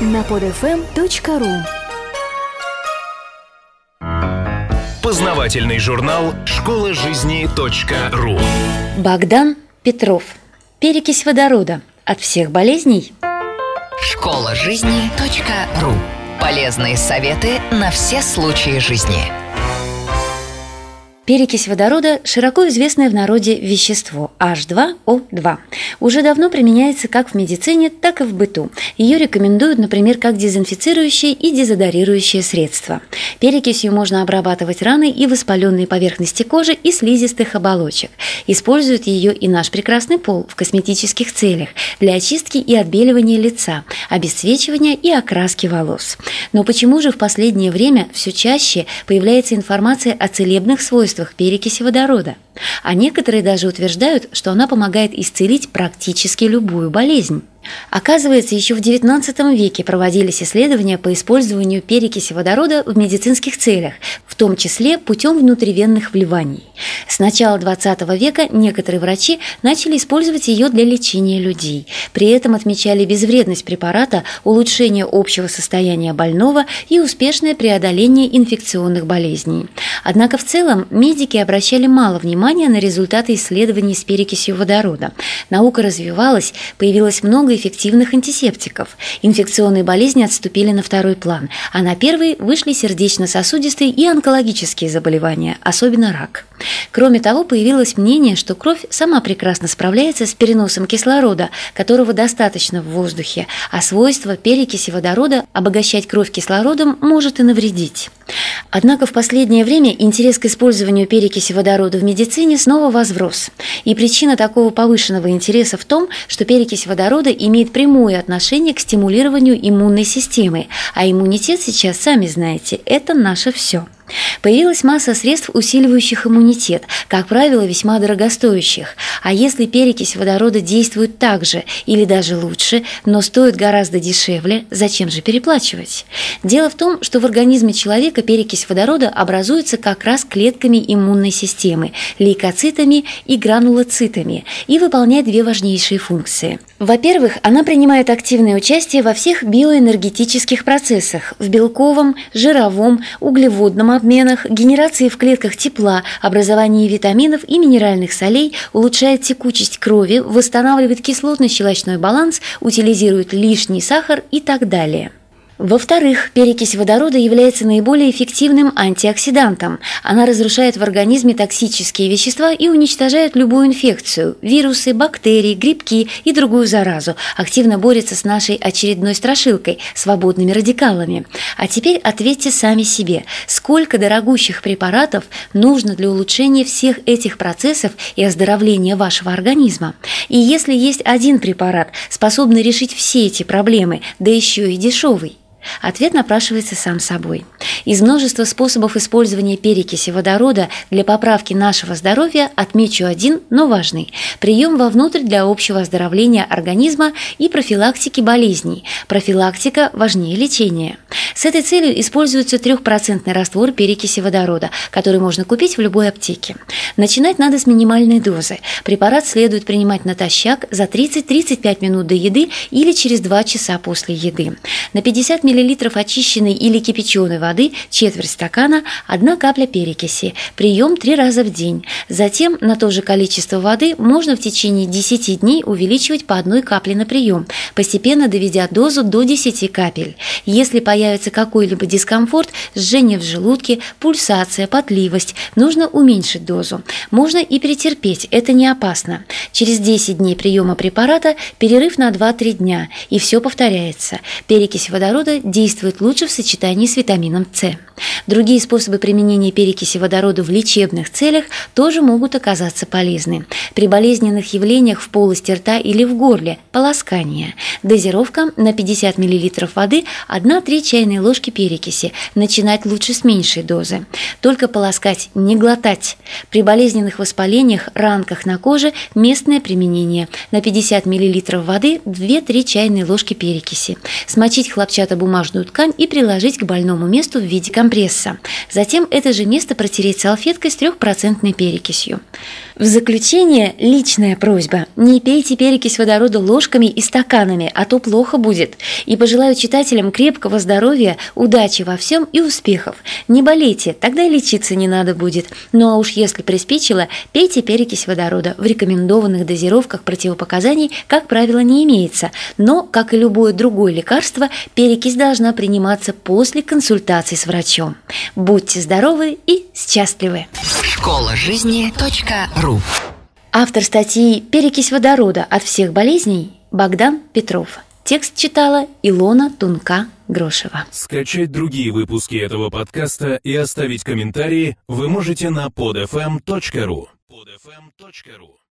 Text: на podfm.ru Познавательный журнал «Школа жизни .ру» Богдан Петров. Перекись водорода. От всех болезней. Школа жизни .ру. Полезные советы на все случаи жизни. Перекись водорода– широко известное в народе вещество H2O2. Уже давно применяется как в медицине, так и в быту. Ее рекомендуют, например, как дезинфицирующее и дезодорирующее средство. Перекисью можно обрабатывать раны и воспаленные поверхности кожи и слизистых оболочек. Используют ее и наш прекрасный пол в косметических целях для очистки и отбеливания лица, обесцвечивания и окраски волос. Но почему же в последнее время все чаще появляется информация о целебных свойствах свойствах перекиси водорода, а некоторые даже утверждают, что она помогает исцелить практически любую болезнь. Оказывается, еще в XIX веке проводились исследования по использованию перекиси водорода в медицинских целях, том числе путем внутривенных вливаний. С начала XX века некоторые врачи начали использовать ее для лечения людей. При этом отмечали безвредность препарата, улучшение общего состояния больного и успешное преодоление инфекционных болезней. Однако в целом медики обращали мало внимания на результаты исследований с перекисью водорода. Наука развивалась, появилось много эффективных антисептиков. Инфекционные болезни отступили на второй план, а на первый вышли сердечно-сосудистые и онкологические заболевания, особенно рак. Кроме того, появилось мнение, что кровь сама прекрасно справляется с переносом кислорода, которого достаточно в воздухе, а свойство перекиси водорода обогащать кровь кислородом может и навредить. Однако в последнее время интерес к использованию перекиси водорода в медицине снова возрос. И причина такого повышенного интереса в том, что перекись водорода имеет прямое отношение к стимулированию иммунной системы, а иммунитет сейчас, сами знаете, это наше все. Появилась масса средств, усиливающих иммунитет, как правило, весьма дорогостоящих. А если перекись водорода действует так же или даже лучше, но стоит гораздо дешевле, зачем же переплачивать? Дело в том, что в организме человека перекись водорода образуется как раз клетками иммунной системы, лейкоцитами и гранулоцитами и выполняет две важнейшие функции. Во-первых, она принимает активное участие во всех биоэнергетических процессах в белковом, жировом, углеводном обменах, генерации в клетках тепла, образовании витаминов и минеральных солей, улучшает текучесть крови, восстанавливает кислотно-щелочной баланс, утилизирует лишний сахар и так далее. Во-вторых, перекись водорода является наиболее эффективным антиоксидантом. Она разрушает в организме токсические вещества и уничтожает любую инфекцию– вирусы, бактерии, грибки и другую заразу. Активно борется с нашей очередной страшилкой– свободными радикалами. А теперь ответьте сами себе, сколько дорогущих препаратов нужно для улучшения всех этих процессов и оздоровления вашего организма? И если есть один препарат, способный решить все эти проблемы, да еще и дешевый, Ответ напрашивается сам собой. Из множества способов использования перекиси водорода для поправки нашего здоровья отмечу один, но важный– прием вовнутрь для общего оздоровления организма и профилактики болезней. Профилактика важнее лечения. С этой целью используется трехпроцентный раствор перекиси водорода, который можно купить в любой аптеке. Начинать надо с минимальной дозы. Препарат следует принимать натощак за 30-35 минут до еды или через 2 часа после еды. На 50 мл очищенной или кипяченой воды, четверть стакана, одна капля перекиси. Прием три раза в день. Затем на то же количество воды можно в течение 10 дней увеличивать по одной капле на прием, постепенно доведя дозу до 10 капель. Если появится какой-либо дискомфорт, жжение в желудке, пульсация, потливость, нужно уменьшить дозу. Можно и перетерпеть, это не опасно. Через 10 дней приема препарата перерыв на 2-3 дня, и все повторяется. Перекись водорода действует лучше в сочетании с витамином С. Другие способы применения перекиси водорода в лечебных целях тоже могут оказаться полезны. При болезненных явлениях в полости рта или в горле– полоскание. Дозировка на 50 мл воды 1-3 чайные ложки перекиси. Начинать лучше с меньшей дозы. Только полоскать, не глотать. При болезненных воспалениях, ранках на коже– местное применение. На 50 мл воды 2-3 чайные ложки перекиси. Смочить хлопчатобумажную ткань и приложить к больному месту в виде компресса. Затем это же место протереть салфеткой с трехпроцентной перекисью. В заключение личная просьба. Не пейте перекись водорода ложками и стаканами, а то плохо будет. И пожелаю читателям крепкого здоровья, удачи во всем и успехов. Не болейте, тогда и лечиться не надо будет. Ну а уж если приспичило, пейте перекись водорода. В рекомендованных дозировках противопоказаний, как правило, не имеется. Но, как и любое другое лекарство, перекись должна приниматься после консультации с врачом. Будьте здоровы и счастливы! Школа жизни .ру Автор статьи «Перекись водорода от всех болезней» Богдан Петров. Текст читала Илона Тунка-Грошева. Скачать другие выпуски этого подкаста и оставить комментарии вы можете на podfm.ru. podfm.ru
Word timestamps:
на 0.00 0.22
podfm.ru 0.22 1.62
Познавательный 5.02 5.78
журнал 5.78 6.32
«Школа 6.46 6.94
жизни 6.94 7.46
.ру» 8.12 8.38
Богдан 8.96 9.56
Петров. 9.82 10.22
Перекись 10.78 11.26
водорода. 11.26 11.82
От 12.04 12.20
всех 12.20 12.50
болезней. 12.50 13.12
Школа 14.00 14.54
жизни 14.54 15.10
.ру. 15.82 15.92
Полезные 16.40 16.96
советы 16.96 17.60
на 17.70 17.90
все 17.90 18.22
случаи 18.22 18.78
жизни. 18.78 19.30
Перекись 21.30 21.68
водорода– 21.68 22.18
широко 22.24 22.66
известное 22.66 23.08
в 23.08 23.14
народе 23.14 23.54
вещество 23.54 24.32
H2O2. 24.40 25.58
Уже 26.00 26.22
давно 26.22 26.50
применяется 26.50 27.06
как 27.06 27.30
в 27.30 27.34
медицине, 27.34 27.88
так 27.88 28.20
и 28.20 28.24
в 28.24 28.34
быту. 28.34 28.68
Ее 28.98 29.16
рекомендуют, 29.16 29.78
например, 29.78 30.18
как 30.18 30.36
дезинфицирующее 30.36 31.30
и 31.30 31.52
дезодорирующее 31.52 32.42
средство. 32.42 33.00
Перекисью 33.38 33.94
можно 33.94 34.22
обрабатывать 34.22 34.82
раны 34.82 35.08
и 35.08 35.28
воспаленные 35.28 35.86
поверхности 35.86 36.42
кожи 36.42 36.72
и 36.72 36.90
слизистых 36.90 37.54
оболочек. 37.54 38.10
Используют 38.48 39.06
ее 39.06 39.32
и 39.32 39.46
наш 39.46 39.70
прекрасный 39.70 40.18
пол 40.18 40.46
в 40.48 40.56
косметических 40.56 41.32
целях 41.32 41.68
для 42.00 42.14
очистки 42.14 42.58
и 42.58 42.74
отбеливания 42.74 43.38
лица, 43.38 43.84
обесцвечивания 44.08 44.94
и 44.94 45.12
окраски 45.12 45.68
волос. 45.68 46.18
Но 46.52 46.64
почему 46.64 47.00
же 47.00 47.12
в 47.12 47.18
последнее 47.18 47.70
время 47.70 48.08
все 48.12 48.32
чаще 48.32 48.86
появляется 49.06 49.54
информация 49.54 50.12
о 50.12 50.26
целебных 50.26 50.80
свойствах 50.80 51.19
свойствах 51.20 51.34
перекиси 51.34 51.82
водорода, 51.82 52.36
а 52.82 52.94
некоторые 52.94 53.42
даже 53.42 53.68
утверждают, 53.68 54.28
что 54.32 54.50
она 54.50 54.66
помогает 54.66 55.12
исцелить 55.14 55.68
практически 55.70 56.44
любую 56.44 56.90
болезнь. 56.90 57.42
Оказывается, 57.90 58.54
еще 58.54 58.74
в 58.74 58.80
XIX 58.80 59.54
веке 59.54 59.84
проводились 59.84 60.42
исследования 60.42 60.96
по 60.96 61.12
использованию 61.12 61.82
перекиси 61.82 62.32
водорода 62.32 62.82
в 62.86 62.96
медицинских 62.96 63.58
целях, 63.58 63.94
том 64.40 64.56
числе 64.56 64.96
путем 64.96 65.38
внутривенных 65.38 66.14
вливаний. 66.14 66.64
С 67.06 67.18
начала 67.18 67.58
XX 67.58 68.16
века 68.16 68.48
некоторые 68.50 68.98
врачи 68.98 69.38
начали 69.62 69.98
использовать 69.98 70.48
ее 70.48 70.70
для 70.70 70.82
лечения 70.82 71.38
людей. 71.38 71.86
При 72.14 72.28
этом 72.28 72.54
отмечали 72.54 73.04
безвредность 73.04 73.66
препарата, 73.66 74.24
улучшение 74.44 75.04
общего 75.04 75.46
состояния 75.46 76.14
больного 76.14 76.64
и 76.88 77.00
успешное 77.00 77.54
преодоление 77.54 78.34
инфекционных 78.34 79.04
болезней. 79.04 79.66
Однако 80.04 80.38
в 80.38 80.44
целом 80.44 80.86
медики 80.88 81.36
обращали 81.36 81.86
мало 81.86 82.18
внимания 82.18 82.70
на 82.70 82.78
результаты 82.78 83.34
исследований 83.34 83.94
с 83.94 84.04
перекисью 84.04 84.56
водорода. 84.56 85.12
Наука 85.50 85.82
развивалась, 85.82 86.54
появилось 86.78 87.22
много 87.22 87.54
эффективных 87.54 88.14
антисептиков. 88.14 88.96
Инфекционные 89.20 89.84
болезни 89.84 90.22
отступили 90.22 90.72
на 90.72 90.82
второй 90.82 91.14
план, 91.14 91.50
а 91.74 91.82
на 91.82 91.94
первый 91.94 92.36
вышли 92.38 92.72
сердечно-сосудистые 92.72 93.90
и 93.90 94.06
онкологические 94.06 94.29
заболевания, 94.88 95.58
особенно 95.62 96.12
рак. 96.12 96.44
Кроме 96.92 97.20
того, 97.20 97.44
появилось 97.44 97.96
мнение, 97.96 98.36
что 98.36 98.54
кровь 98.54 98.84
сама 98.90 99.20
прекрасно 99.20 99.68
справляется 99.68 100.26
с 100.26 100.34
переносом 100.34 100.86
кислорода, 100.86 101.50
которого 101.74 102.12
достаточно 102.12 102.82
в 102.82 102.86
воздухе, 102.86 103.46
а 103.70 103.80
свойство 103.80 104.36
перекиси 104.36 104.90
водорода 104.90 105.44
обогащать 105.52 106.06
кровь 106.06 106.30
кислородом 106.30 106.98
может 107.00 107.40
и 107.40 107.42
навредить. 107.42 108.10
Однако 108.70 109.06
в 109.06 109.12
последнее 109.12 109.64
время 109.64 109.94
интерес 109.98 110.38
к 110.38 110.46
использованию 110.46 111.06
перекиси 111.06 111.52
водорода 111.52 111.98
в 111.98 112.04
медицине 112.04 112.58
снова 112.58 112.90
возрос. 112.90 113.50
И 113.84 113.94
причина 113.94 114.36
такого 114.36 114.70
повышенного 114.70 115.30
интереса 115.30 115.76
в 115.76 115.84
том, 115.84 116.08
что 116.28 116.44
перекись 116.44 116.86
водорода 116.86 117.30
имеет 117.30 117.72
прямое 117.72 118.18
отношение 118.18 118.74
к 118.74 118.80
стимулированию 118.80 119.58
иммунной 119.60 120.04
системы, 120.04 120.68
а 120.94 121.08
иммунитет 121.08 121.60
сейчас, 121.60 121.98
сами 121.98 122.26
знаете, 122.26 122.80
это 122.84 123.14
наше 123.14 123.52
все. 123.52 123.86
Появилась 124.42 124.84
масса 124.84 125.14
средств, 125.14 125.50
усиливающих 125.52 126.26
иммунитет, 126.26 126.84
как 127.08 127.26
правило, 127.26 127.64
весьма 127.64 127.98
дорогостоящих. 127.98 128.96
А 129.22 129.32
если 129.32 129.66
перекись 129.66 130.16
водорода 130.16 130.60
действует 130.60 131.18
так 131.18 131.44
же 131.44 131.64
или 131.86 132.04
даже 132.04 132.36
лучше, 132.36 132.84
но 133.04 133.20
стоит 133.20 133.56
гораздо 133.56 134.00
дешевле, 134.00 134.64
зачем 134.70 135.10
же 135.10 135.20
переплачивать? 135.20 136.06
Дело 136.42 136.70
в 136.70 136.74
том, 136.74 137.02
что 137.02 137.20
в 137.20 137.24
организме 137.24 137.72
человека 137.72 138.22
перекись 138.22 138.68
водорода 138.68 139.08
образуется 139.08 139.76
как 139.76 140.04
раз 140.04 140.24
клетками 140.24 140.82
иммунной 140.86 141.30
системы, 141.30 141.92
лейкоцитами 142.18 143.04
и 143.26 143.36
гранулоцитами 143.36 144.44
и 144.66 144.78
выполняет 144.78 145.26
две 145.26 145.42
важнейшие 145.42 145.98
функции. 145.98 146.58
Во-первых, 146.78 147.38
она 147.42 147.62
принимает 147.62 148.08
активное 148.08 148.56
участие 148.56 149.02
во 149.02 149.12
всех 149.12 149.44
биоэнергетических 149.44 150.64
процессах 150.64 151.34
в 151.38 151.48
белковом, 151.48 152.16
жировом, 152.32 153.04
углеводном 153.20 153.90
обменах, 154.00 154.46
генерации 154.46 155.08
в 155.08 155.16
клетках 155.16 155.56
тепла, 155.56 156.02
образовании 156.20 156.88
витаминов 156.88 157.42
и 157.46 157.58
минеральных 157.58 158.12
солей, 158.12 158.54
улучшает 158.72 159.22
текучесть 159.22 159.78
крови, 159.78 160.18
восстанавливает 160.18 161.00
кислотно-щелочной 161.00 161.98
баланс, 161.98 162.40
утилизирует 162.60 163.32
лишний 163.32 163.80
сахар 163.80 164.24
и 164.30 164.40
так 164.40 164.68
далее. 164.68 165.12
Во-вторых, 165.60 166.30
перекись 166.32 166.74
водорода 166.74 167.18
является 167.18 167.66
наиболее 167.66 168.10
эффективным 168.10 168.72
антиоксидантом. 168.76 169.78
Она 170.02 170.24
разрушает 170.24 170.78
в 170.78 170.82
организме 170.82 171.34
токсические 171.34 172.08
вещества 172.08 172.50
и 172.50 172.70
уничтожает 172.70 173.36
любую 173.36 173.66
инфекцию– 173.66 174.38
вирусы, 174.40 174.94
бактерии, 174.94 175.52
грибки 175.52 176.08
и 176.24 176.32
другую 176.32 176.66
заразу. 176.66 177.14
Активно 177.36 177.78
борется 177.78 178.14
с 178.14 178.24
нашей 178.24 178.54
очередной 178.56 179.14
страшилкой– 179.14 179.80
свободными 179.94 180.50
радикалами. 180.50 181.26
А 181.58 181.68
теперь 181.68 181.98
ответьте 181.98 182.50
сами 182.50 182.82
себе, 182.82 183.26
сколько 183.46 183.98
дорогущих 183.98 184.62
препаратов 184.62 185.24
нужно 185.52 185.94
для 185.94 186.08
улучшения 186.08 186.64
всех 186.64 187.00
этих 187.04 187.36
процессов 187.36 187.92
и 188.16 188.24
оздоровления 188.24 188.96
вашего 188.96 189.30
организма? 189.30 189.94
И 190.30 190.38
если 190.38 190.72
есть 190.72 191.02
один 191.04 191.38
препарат, 191.38 191.90
способный 192.08 192.62
решить 192.62 192.94
все 192.94 193.26
эти 193.26 193.42
проблемы, 193.42 194.00
да 194.18 194.30
еще 194.30 194.72
и 194.72 194.78
дешевый, 194.78 195.36
Ответ 195.80 196.14
напрашивается 196.14 196.74
сам 196.74 197.00
собой. 197.00 197.44
Из 197.84 198.00
множества 198.02 198.44
способов 198.44 198.96
использования 198.96 199.56
перекиси 199.56 200.10
водорода 200.10 200.68
для 200.90 201.04
поправки 201.04 201.54
нашего 201.54 201.94
здоровья 201.94 202.50
отмечу 202.56 203.06
один, 203.06 203.40
но 203.50 203.66
важный– 203.66 204.12
прием 204.40 204.76
вовнутрь 204.76 205.20
для 205.20 205.44
общего 205.44 205.80
оздоровления 205.80 206.44
организма 206.48 207.12
и 207.38 207.48
профилактики 207.48 208.20
болезней. 208.20 208.84
Профилактика 209.08 209.90
важнее 209.92 210.36
лечения. 210.36 210.98
С 211.34 211.44
этой 211.44 211.62
целью 211.62 211.98
используется 212.00 212.58
трехпроцентный 212.58 213.32
раствор 213.32 213.72
перекиси 213.72 214.20
водорода, 214.20 214.70
который 214.90 215.20
можно 215.20 215.44
купить 215.44 215.76
в 215.76 215.80
любой 215.80 216.08
аптеке. 216.08 216.56
Начинать 216.96 217.38
надо 217.38 217.58
с 217.58 217.66
минимальной 217.66 218.20
дозы. 218.20 218.58
Препарат 218.84 219.26
следует 219.26 219.64
принимать 219.64 220.04
натощак 220.04 220.66
за 220.70 220.84
30-35 220.84 221.78
минут 221.80 222.06
до 222.06 222.14
еды 222.14 222.50
или 222.70 222.92
через 222.92 223.20
2 223.20 223.44
часа 223.44 223.78
после 223.78 224.14
еды. 224.14 224.56
На 224.92 225.02
50 225.02 225.44
мл 225.54 225.90
очищенной 225.94 226.52
или 226.52 226.78
кипяченой 226.78 227.38
воды, 227.38 227.72
четверть 227.90 228.30
стакана, 228.30 228.82
одна 229.06 229.36
капля 229.36 229.66
перекиси. 229.66 230.34
Прием 230.56 230.96
три 230.96 231.14
раза 231.14 231.42
в 231.42 231.52
день. 231.52 231.84
Затем 232.08 232.56
на 232.60 232.76
то 232.76 232.90
же 232.90 233.02
количество 233.02 233.60
воды 233.60 233.94
можно 233.98 234.36
в 234.36 234.40
течение 234.40 234.86
10 234.86 235.40
дней 235.40 235.62
увеличивать 235.64 236.26
по 236.26 236.36
одной 236.36 236.62
капле 236.62 236.94
на 236.94 237.06
прием, 237.06 237.46
постепенно 237.74 238.28
доведя 238.28 238.68
дозу 238.70 239.02
до 239.02 239.22
10 239.22 239.70
капель. 239.72 240.16
Если 240.46 240.80
появится 240.80 241.30
какой-либо 241.30 241.86
дискомфорт, 241.86 242.50
жжение 242.74 243.18
в 243.18 243.22
желудке, 243.22 243.80
пульсация, 243.98 244.66
потливость, 244.66 245.34
нужно 245.56 245.88
уменьшить 245.88 246.44
дозу. 246.44 246.82
Можно 247.10 247.38
и 247.38 247.58
перетерпеть, 247.58 248.26
это 248.30 248.52
не 248.52 248.66
опасно. 248.66 249.24
Через 249.52 249.78
10 249.78 250.18
дней 250.18 250.36
приема 250.36 250.74
препарата 250.74 251.36
перерыв 251.58 251.98
на 251.98 252.10
2-3 252.10 252.52
дня, 252.52 252.88
и 253.08 253.18
все 253.18 253.40
повторяется. 253.40 254.20
Перекись 254.46 254.90
водорода 254.90 255.39
действует 255.42 256.00
лучше 256.00 256.26
в 256.26 256.30
сочетании 256.30 256.86
с 256.86 256.96
витамином 256.96 257.46
С. 257.52 257.76
Другие 258.26 258.60
способы 258.60 258.98
применения 258.98 259.52
перекиси 259.52 259.98
водорода 259.98 260.42
в 260.42 260.50
лечебных 260.50 261.10
целях 261.10 261.44
тоже 261.74 262.00
могут 262.00 262.34
оказаться 262.34 262.86
полезны. 262.86 263.46
При 263.74 263.86
болезненных 263.86 264.52
явлениях 264.54 265.00
в 265.00 265.08
полости 265.10 265.52
рта 265.52 265.78
или 265.78 266.04
в 266.04 266.16
горле– 266.16 266.58
полоскание. 266.72 267.54
Дозировка 267.82 268.50
на 268.56 268.72
50 268.72 269.18
мл 269.18 269.68
воды 269.74 270.04
1-3 270.28 270.82
чайные 270.82 271.20
ложки 271.20 271.50
перекиси. 271.50 272.12
Начинать 272.34 272.86
лучше 272.86 273.14
с 273.14 273.24
меньшей 273.24 273.62
дозы. 273.62 274.06
Только 274.40 274.68
полоскать, 274.68 275.30
не 275.34 275.56
глотать. 275.56 276.16
При 276.50 276.62
болезненных 276.62 277.18
воспалениях, 277.18 277.88
ранках 277.94 278.46
на 278.46 278.58
коже– 278.58 278.92
местное 279.14 279.60
применение. 279.60 280.28
На 280.50 280.60
50 280.60 281.06
мл 281.06 281.62
воды 281.62 282.00
2-3 282.04 282.64
чайные 282.64 283.04
ложки 283.04 283.34
перекиси. 283.34 283.98
Смочить 284.26 284.68
хлопчатобумажную 285.30 285.64
ткань 285.64 285.92
и 285.96 286.06
приложить 286.06 286.58
к 286.58 286.64
больному 286.64 287.06
месту 287.06 287.38
в 287.38 287.42
виде 287.42 287.72
компресса. 287.72 288.38
Затем 288.70 289.06
это 289.10 289.32
же 289.32 289.44
место 289.46 289.74
протереть 289.74 290.20
салфеткой 290.20 290.70
с 290.70 290.76
трехпроцентной 290.76 291.52
перекисью. 291.52 292.20
В 292.76 292.84
заключение 292.84 293.74
личная 293.78 294.36
просьба. 294.36 294.86
Не 294.96 295.20
пейте 295.20 295.56
перекись 295.56 295.98
водорода 295.98 296.38
ложками 296.38 296.86
и 296.86 297.00
стаканами, 297.00 297.70
а 297.74 297.84
то 297.84 297.98
плохо 297.98 298.38
будет. 298.38 298.74
И 299.06 299.16
пожелаю 299.16 299.54
читателям 299.54 300.12
крепкого 300.12 300.58
здоровья, 300.58 301.16
удачи 301.34 301.82
во 301.82 301.96
всем 301.96 302.28
и 302.32 302.40
успехов. 302.40 302.96
Не 303.28 303.42
болейте, 303.42 303.92
тогда 303.92 304.22
и 304.22 304.30
лечиться 304.30 304.74
не 304.74 304.88
надо 304.88 305.14
будет. 305.14 305.46
Ну 305.72 305.88
а 305.88 305.96
уж 305.96 306.10
если 306.10 306.42
приспичило, 306.42 307.08
пейте 307.32 307.62
перекись 307.62 308.06
водорода. 308.06 308.54
В 308.56 308.64
рекомендованных 308.64 309.46
дозировках 309.46 310.02
противопоказаний, 310.02 310.90
как 311.06 311.26
правило, 311.26 311.58
не 311.58 311.84
имеется. 311.84 312.30
Но, 312.56 312.82
как 312.82 313.12
и 313.12 313.18
любое 313.18 313.52
другое 313.52 313.92
лекарство, 313.92 314.48
перекись 314.74 315.16
должна 315.16 315.52
приниматься 315.52 316.12
после 316.12 316.62
консультации 316.62 317.36
с 317.36 317.46
врачом. 317.46 317.96
Будьте 318.36 318.80
здоровы 318.80 319.38
и 319.46 319.66
счастливы! 319.74 320.46
Школа 321.00 321.34
жизни 321.34 321.90
.ру 322.60 322.78
Автор 323.52 323.82
статьи 323.82 324.42
«Перекись 324.42 324.92
водорода 324.92 325.44
от 325.48 325.62
всех 325.62 325.94
болезней» 325.94 326.60
Богдан 326.70 327.22
Петров. 327.32 327.78
Текст 328.04 328.36
читала 328.36 328.86
Илона 329.02 329.50
Тунка-Грошева. 329.58 330.84
Скачать 330.90 331.50
другие 331.50 331.90
выпуски 331.90 332.36
этого 332.36 332.68
подкаста 332.68 333.36
и 333.36 333.56
оставить 333.56 334.04
комментарии 334.04 334.76
вы 334.88 335.08
можете 335.08 335.48
на 335.48 335.68
podfm.ru. 335.68 337.06
podfm.ru 337.30 338.59